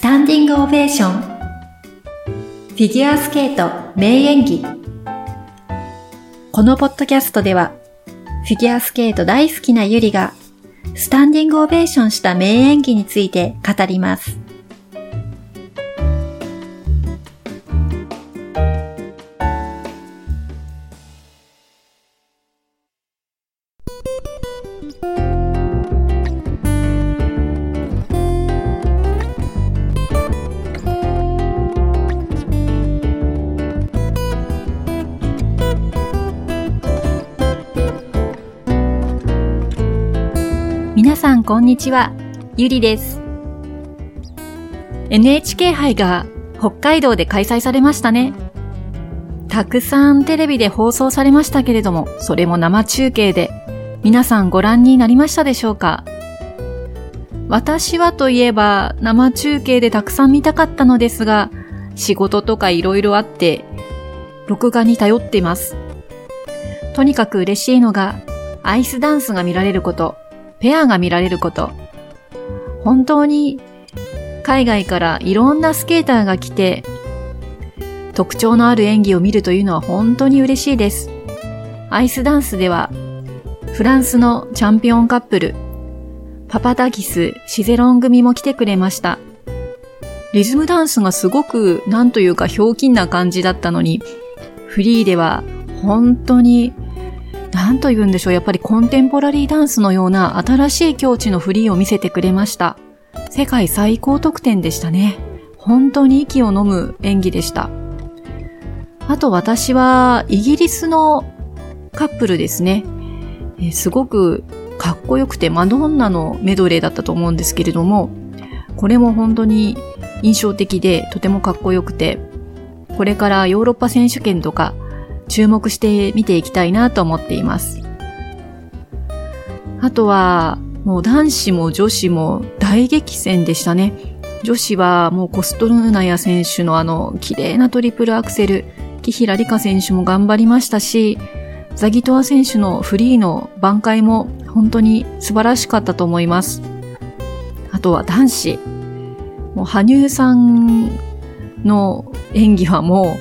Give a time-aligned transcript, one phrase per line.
[0.00, 4.64] スタンディングオベーションフィギュアスケート名演技
[6.52, 7.72] このポッドキャストでは
[8.46, 10.32] フィギュアスケート大好きなゆりが
[10.94, 14.39] スタンディングオベーションした名演技について語ります。
[41.02, 42.12] 皆さんこんにちは、
[42.58, 43.22] ゆりです。
[45.08, 46.26] NHK 杯が
[46.58, 48.34] 北海道で開催されましたね。
[49.48, 53.50] たくさんテレビで放送されましたけれども、それも生中継で、
[54.02, 56.04] 皆さんご覧になりましたでしょうか？
[57.48, 61.48] 私はといえば生中継でたくさん見たかったのですが、
[61.94, 63.64] 仕事とか色々あって、
[64.48, 65.76] 録画に頼っています。
[66.94, 68.16] とにかく嬉しいのが、
[68.62, 70.19] アイスダンスが見られること。
[70.60, 71.70] ペアが見られること。
[72.84, 73.60] 本当に
[74.42, 76.82] 海外からいろんなスケーターが来て
[78.14, 81.10] 特徴のある演技を見るというのは本当に嬉しいです。
[81.90, 82.90] アイスダンスでは
[83.74, 85.54] フランスのチャンピオンカップル
[86.48, 89.18] パパタギス・シゼロン組も来てくれました。
[90.32, 94.00] リズムダンスがすごくなんというかひょうきんな感じだったのに
[94.66, 95.42] フリーでは
[95.82, 96.72] 本当に
[97.52, 102.76] なんと言うんでしょう、やっぱりコンテンポラリーダンスのような新しい境地のフリーを見せてくれました。
[103.30, 105.18] 世界最高得点でしたね。
[105.56, 107.70] 本当に息を飲む演技でした。
[109.08, 111.24] あと私はイギリスの
[111.92, 112.84] カップルですね。
[113.60, 114.44] えすごく
[114.78, 118.10] かっこよくてマドンナのメドレーだったと思うんですけれども、
[118.76, 119.76] これも本当に
[120.22, 122.18] 印象的でとてもかっこよくて、
[122.96, 124.74] これからヨーロッパ選手権とか
[125.30, 127.80] 注目して見ていきたいなと思っています。
[129.80, 133.92] あとは、もう男子も女子も大激戦でしたね。
[134.42, 138.64] 女子はもうコストルーナヤ選手のあの綺麗なトリプルアクセル、
[139.02, 141.18] 木平理香選手も頑張りましたし、
[141.76, 146.62] ザギトワ選手のフリーの挽回も本当に素晴らしかったと思います。
[147.70, 148.58] あとは男子。
[149.54, 150.90] もう羽生さん
[151.64, 153.16] の演技はも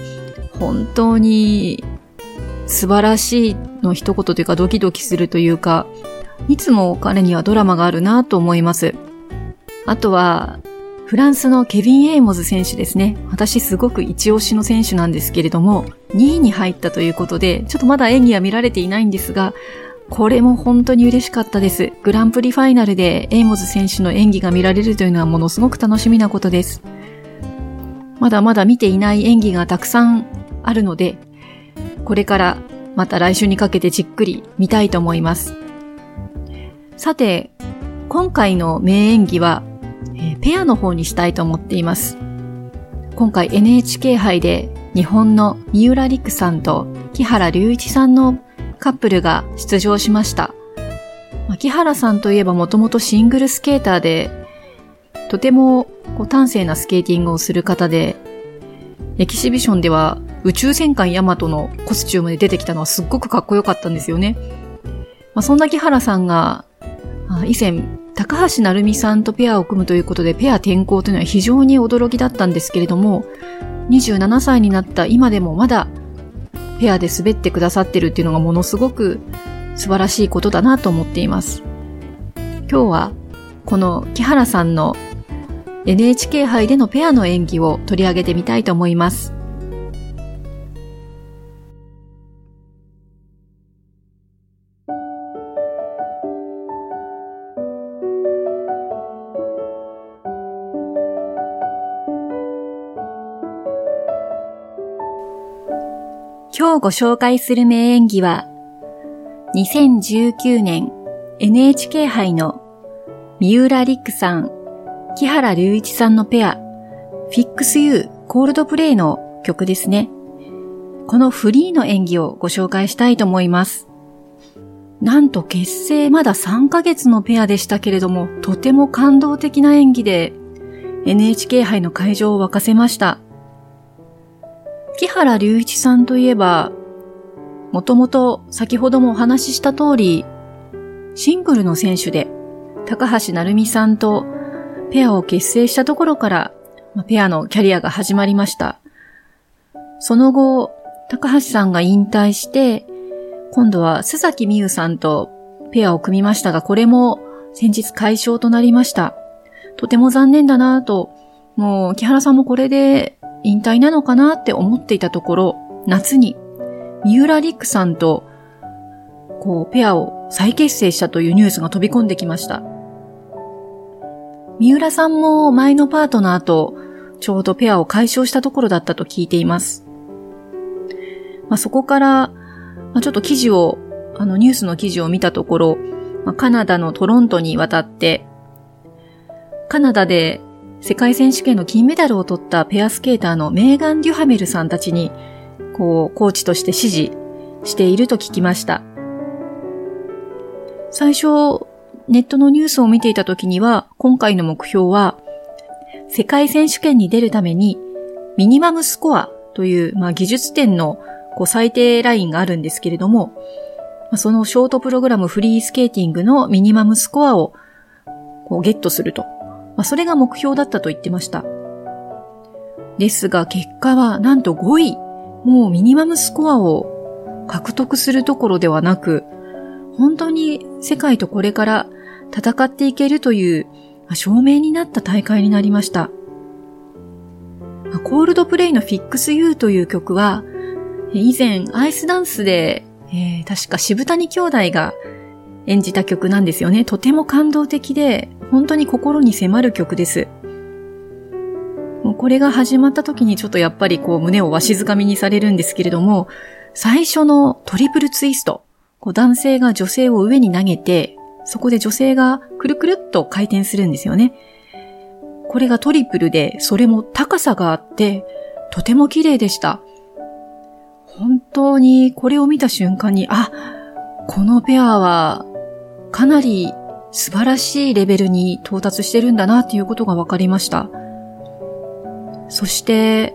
[0.56, 1.84] う本当に
[2.70, 5.88] 素晴らしいの一言というかドキドキするというか、
[6.48, 8.94] いつも彼にはドラマがあるなと思います。
[9.86, 10.60] あとは、
[11.08, 13.18] フランスのケビン・エイモズ選手ですね。
[13.32, 19.56] 私すごく一押しの選手なんですけれども、2位に入ったということで、ちょっとまだ演技は見られていないんですが、
[20.12, 21.92] これも本当に嬉しかったです。
[22.04, 26.84] グランプリファイナルでエイモズ選手の演技が見られるというのはものすごく楽しみなことです。
[28.20, 30.28] まだまだ見ていない演技がたくさん
[30.62, 31.18] あるので、
[32.10, 32.58] これから
[32.96, 35.54] また来週にかけてじっくり見たいと思います。
[36.98, 37.52] さて、
[38.10, 39.62] 今回の名演技は、
[40.16, 42.18] え、ペアの方にしたいと思っています。
[43.16, 48.40] 今回 NHK 杯で日本の三浦陸さんと木原隆一さんの
[48.80, 50.56] カップルが出場しました。
[51.60, 54.32] 木原さんといえばもともとシングルスケーターで、
[55.30, 55.84] とても
[56.18, 58.16] こう端正なスケーティングをする方で、
[59.20, 64.38] エキシビションでは宇宙戦艦ヤマトのコスチュームで出てきたのはすっごくかっこよかったんですよね。
[65.36, 66.66] まあ、そんな木原さんが、
[67.46, 67.84] 以前、
[68.16, 73.26] 高橋成美さんとペアを組むということで、ペア転校というのは非常に驚きだったんですけれども、
[73.90, 75.88] 27歳になった今でもまだ
[76.80, 79.20] ペアで滑ってくださってるっていうのがものすごく
[79.76, 81.64] 素晴らしいことだなと思っています。
[82.38, 83.12] 今日は
[83.66, 84.96] この木原さんの
[85.86, 89.39] NHK 杯でのペアの演技を取り上げてみたいと思います。
[106.70, 108.46] 今日ご紹介する名演技は、
[109.56, 110.92] 2019年
[111.40, 112.62] NHK 杯の
[113.40, 114.52] 三浦陸さん、
[115.18, 116.60] 木原隆一さんのペア、
[117.32, 120.12] Fix You コールドプレイの曲ですね。
[121.08, 123.88] このフリーの演技をご紹介したいと思います。
[125.02, 130.34] なんと結成まだ3ヶ月のペアでしたけれども、とても感動的な演技で
[131.08, 133.18] NHK 杯の会場を沸かせました。
[135.00, 136.74] 木原隆一さんといえば、
[137.72, 140.26] もともと先ほどもお話しした通り、
[141.16, 142.28] シングルの選手で、
[142.86, 144.26] 高橋成美さんと
[144.92, 146.52] ペアを結成したところから
[147.08, 148.82] ペアのキャリアが始まりました。
[150.00, 150.74] その後、
[151.10, 152.86] 高橋さんが引退して、
[153.54, 155.30] 今度は須崎美優さんと
[155.72, 157.22] ペアを組みましたが、これも
[157.54, 159.16] 先日解消となりました。
[159.78, 161.10] とても残念だなぁと、
[161.56, 165.56] もう木原さんもこれで引退なのかなって思っていたところ、
[165.88, 166.36] 夏に
[167.04, 168.24] 三浦陸さんと
[169.40, 172.62] こうペアを再結成したというニュースが飛び込んできました。
[174.60, 176.76] 三浦さんも前のパートナーと
[177.20, 179.86] ちょうどペアを解消したところだったと聞いています。
[181.50, 183.78] まあ、そこから、まあ、ちょっと記事を、
[184.18, 185.78] あのニュースの記事を見たところ、
[186.26, 188.26] まあ、カナダのトロントに渡って、
[189.70, 190.42] カナダで
[190.82, 195.12] 世界選手権の金メダルを取ったペアスケーターのメーガン・デュハメルさんたちに、
[195.74, 197.18] こう、コーチとして指示
[197.64, 198.82] していると聞きました。
[200.90, 201.28] 最初、
[202.08, 205.18] ネットのニュースを見ていた時には、今回の目標は、
[206.08, 207.78] 世界選手権に出るために、
[208.38, 211.00] ミニマムスコアという、まあ、技術点の
[211.36, 213.34] こう最低ラインがあるんですけれども、
[214.16, 217.54] そのショートプログラムフリースケーティングのミニマムスコアを
[218.46, 219.26] こうゲットすると。
[219.80, 221.46] まあ、それが目標だったと言ってました。
[222.98, 224.98] ですが結果はなんと5位。
[225.46, 229.24] もうミニマムスコアを獲得するところではなく、
[229.96, 231.88] 本当に世界とこれから
[232.36, 233.68] 戦っていけるという
[234.14, 236.10] 証明になった大会になりました。
[238.04, 240.44] コールドプレイの Fix You という曲は、
[241.14, 242.84] 以前アイスダンスで、
[243.14, 244.94] えー、確か渋谷兄弟が
[245.70, 246.84] 演じた曲なんですよね。
[246.84, 250.28] とても感動的で、本当に心に迫る曲です。
[252.04, 256.28] もうこれが始まった時にちょっとやっぱりこう胸をわしづかみにされるんですけれども、
[256.74, 258.64] 最初のトリプルツイスト。
[259.00, 264.34] こう男性が女性を上に投げて、そこで女性がくるくるっと回転するんですよね。
[265.50, 268.26] これがトリプルで、それも高さがあって、
[268.72, 269.82] とても綺麗でした。
[271.06, 273.52] 本当にこれを見た瞬間に、あ、
[274.28, 275.46] このペアは
[276.12, 276.74] かなり
[277.12, 280.90] 素晴らしいレベルに到達してるんだなっていうことが分かりました。
[282.50, 283.34] そして、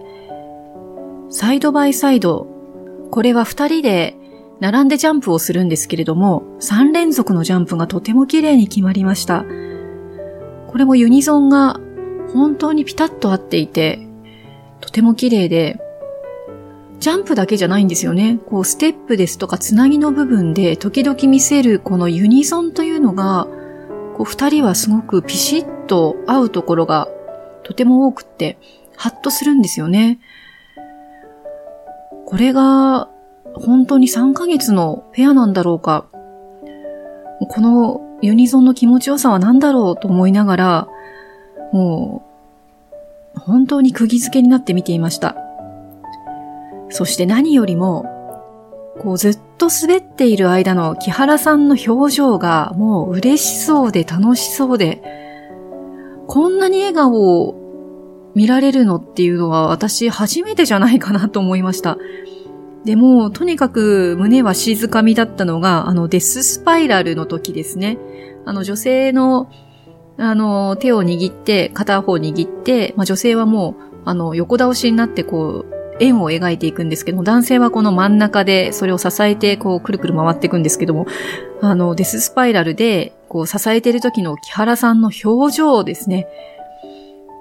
[1.30, 2.46] サイドバイサイド、
[3.10, 4.16] これは二人で
[4.60, 9.44] 並んでジャンプをするんですけれども、3連続のジャンプがとても綺麗に決まりました。
[10.68, 11.80] これもユニゾンが
[12.32, 14.00] 本当にピタッと合っていて、
[14.80, 15.78] とても綺麗で、
[17.00, 18.38] ジャンプだけじゃないんですよね。
[18.46, 23.46] こう、ステップですとか、つなぎの部分で、時々見せるこのユニゾンというのが、
[24.16, 27.08] こう、二人はすごくピシッと合うところが、
[27.62, 28.58] とても多くって、
[28.96, 30.18] ハッとするんですよね。
[32.26, 33.08] これが、
[33.54, 36.06] 本当に3ヶ月のペアなんだろうか。
[37.48, 40.88] このユニゾンの気持ちよさは何だろうと思いながら、
[41.72, 42.22] も
[43.36, 45.36] う、本当に釘付けになって見ていました。
[46.94, 48.06] そして何よりも、
[49.00, 55.02] こうずっと滑っている間の木原さんの表情がもう嬉しそうで楽しそうで、
[56.28, 61.98] こんなに笑顔を見られるのっていうのは私初めてじゃないかなと思いました。
[62.84, 67.98] でも、とにかく胸は静かみだったのが、あの、デススパイラルの時ですね。
[68.44, 69.50] あの、女性の、
[70.16, 81.06] あの、手を握って、片方握って、まあ、女性はもう、あの、横倒しになってこう、円を描いていくんですけども、男性はこの真ん中でそれを支えて、こう、くるくる回っていくんですけども、
[81.60, 86.26] あの、デススパイラルで、こう、支えている時の木原さんの表情ですね。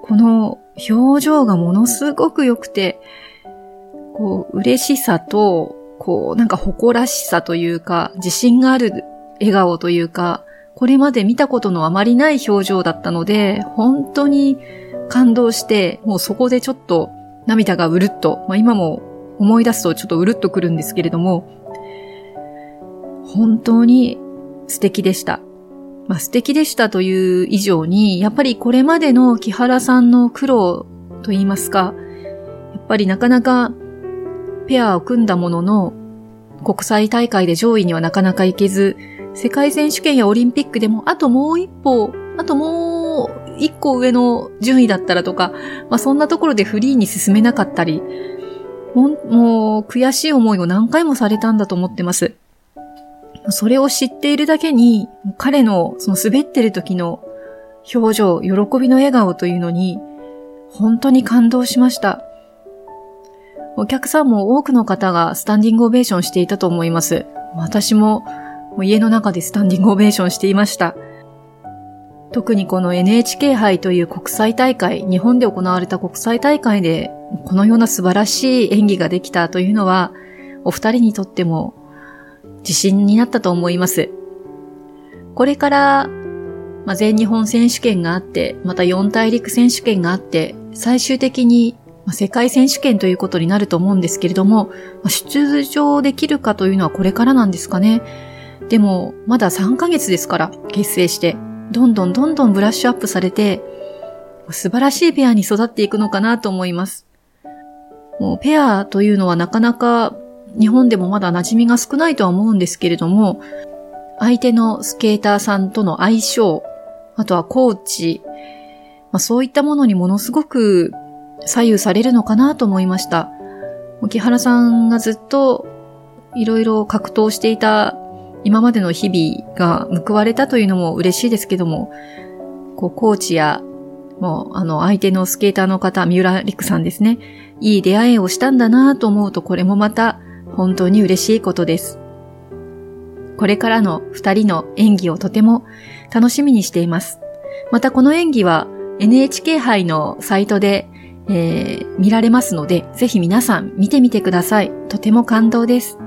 [0.02, 0.58] この
[0.90, 3.00] 表情がものすごく良くて、
[4.14, 9.04] こう、嬉しさと、こう、なんか誇らしさというか、自信がある
[9.40, 10.44] 笑顔というか、
[10.74, 14.58] これまで見たことのあまりない表情だったので、本当に
[15.08, 17.10] 感動して、もうそこでちょっと
[17.46, 19.02] 涙がうるっと、まあ今も
[19.38, 21.48] 思い出すとちょっとうるっとくるんですけれども、
[23.26, 24.18] 本当に
[24.66, 25.40] 素敵でした。
[26.06, 30.86] まあ素敵でしたという以上に、やっぱりこれまでの木原さんの苦労
[31.22, 31.94] と言いますか、
[32.74, 33.72] やっぱりなかなか
[34.66, 35.92] ペアを組んだものの、
[36.64, 38.96] 国際大会で上位にはなかなか行けず、
[39.34, 45.52] 世界選手権やオリンピックでもあともう一歩、あともう一個上の順位だったらとか、
[45.90, 48.02] まあそんなところでフリーに進めなかったり、
[48.94, 52.34] ももう悔しい思いを何回もされたんだと思ってます。
[53.50, 57.22] それを知っているだけに、彼のその滑ってる時の
[57.94, 59.98] 表情、喜びの笑顔というのに、
[60.70, 62.24] 本当に感動しました。
[63.76, 67.26] お客さんも多くの方がスタンディングオベーションしていたと思います。
[67.56, 68.24] 私も
[68.82, 70.94] 家の中でスタンディングオベーションしていました。
[72.34, 77.12] 特にこの NHK 杯という国際大会、日本で行われた国際大会で、
[77.44, 80.12] このような素晴らしい演技ができたというのは、
[80.64, 81.74] お二人にとっても
[82.58, 84.10] 自信になったと思います。
[85.36, 86.08] これから、
[86.84, 91.76] まあ、全日本選手権があって、また四大陸選手権があって、最終的に
[92.10, 94.72] 世界選手権ということになると思うんですけれども、
[95.06, 98.02] 出場できるかというのはこれからなんですかね。
[98.68, 101.36] でも、まだ3ヶ月ですから、結成して。
[101.70, 103.62] どんどんどんどんブラッシュアップされて、
[104.50, 107.06] 素晴らしいペアに育っていくのかなと思います。
[108.20, 110.14] もうペアというのはなかなか
[110.58, 113.40] 日本でもまだ馴染みが少ないとは思うんですけれども、
[114.18, 116.62] 相手のスケーターさんとの相性、
[117.16, 118.22] あとはコーチ、
[119.10, 120.92] まあ、そういったものにものすごく
[121.46, 123.30] 左右されるのかなと思いました。
[124.08, 125.66] 木原さんがずっと
[126.36, 127.96] いろいろ格闘していた
[128.44, 131.90] 今までの日々が報われたというのも嬉しいですけども、
[132.76, 133.62] こう、コーチや、
[134.20, 137.18] もう、あの、相手のスケーターの方、三浦陸さんですね。
[137.60, 140.20] いい出会いをしたんだなと思うと、これもまた、
[140.54, 141.98] 本当に嬉しいことです。
[143.36, 145.64] これからの二人の演技をとても
[146.12, 147.20] 楽しみにしています。
[147.72, 148.68] またこの演技は
[149.00, 150.88] NHK 杯のサイトで、
[151.28, 154.70] えー、見られますので、ぜひ皆さん見てみてください。
[154.88, 155.98] とても感動です。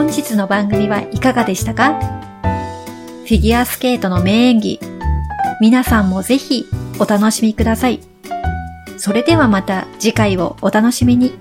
[0.00, 2.00] 本日の番組はいかがでしたか？
[3.26, 4.80] フィギュアスケートの名演技、
[5.60, 6.64] 皆さんもぜひ
[6.98, 8.00] お楽しみください。
[8.96, 11.34] それではまた次回をお楽しみに。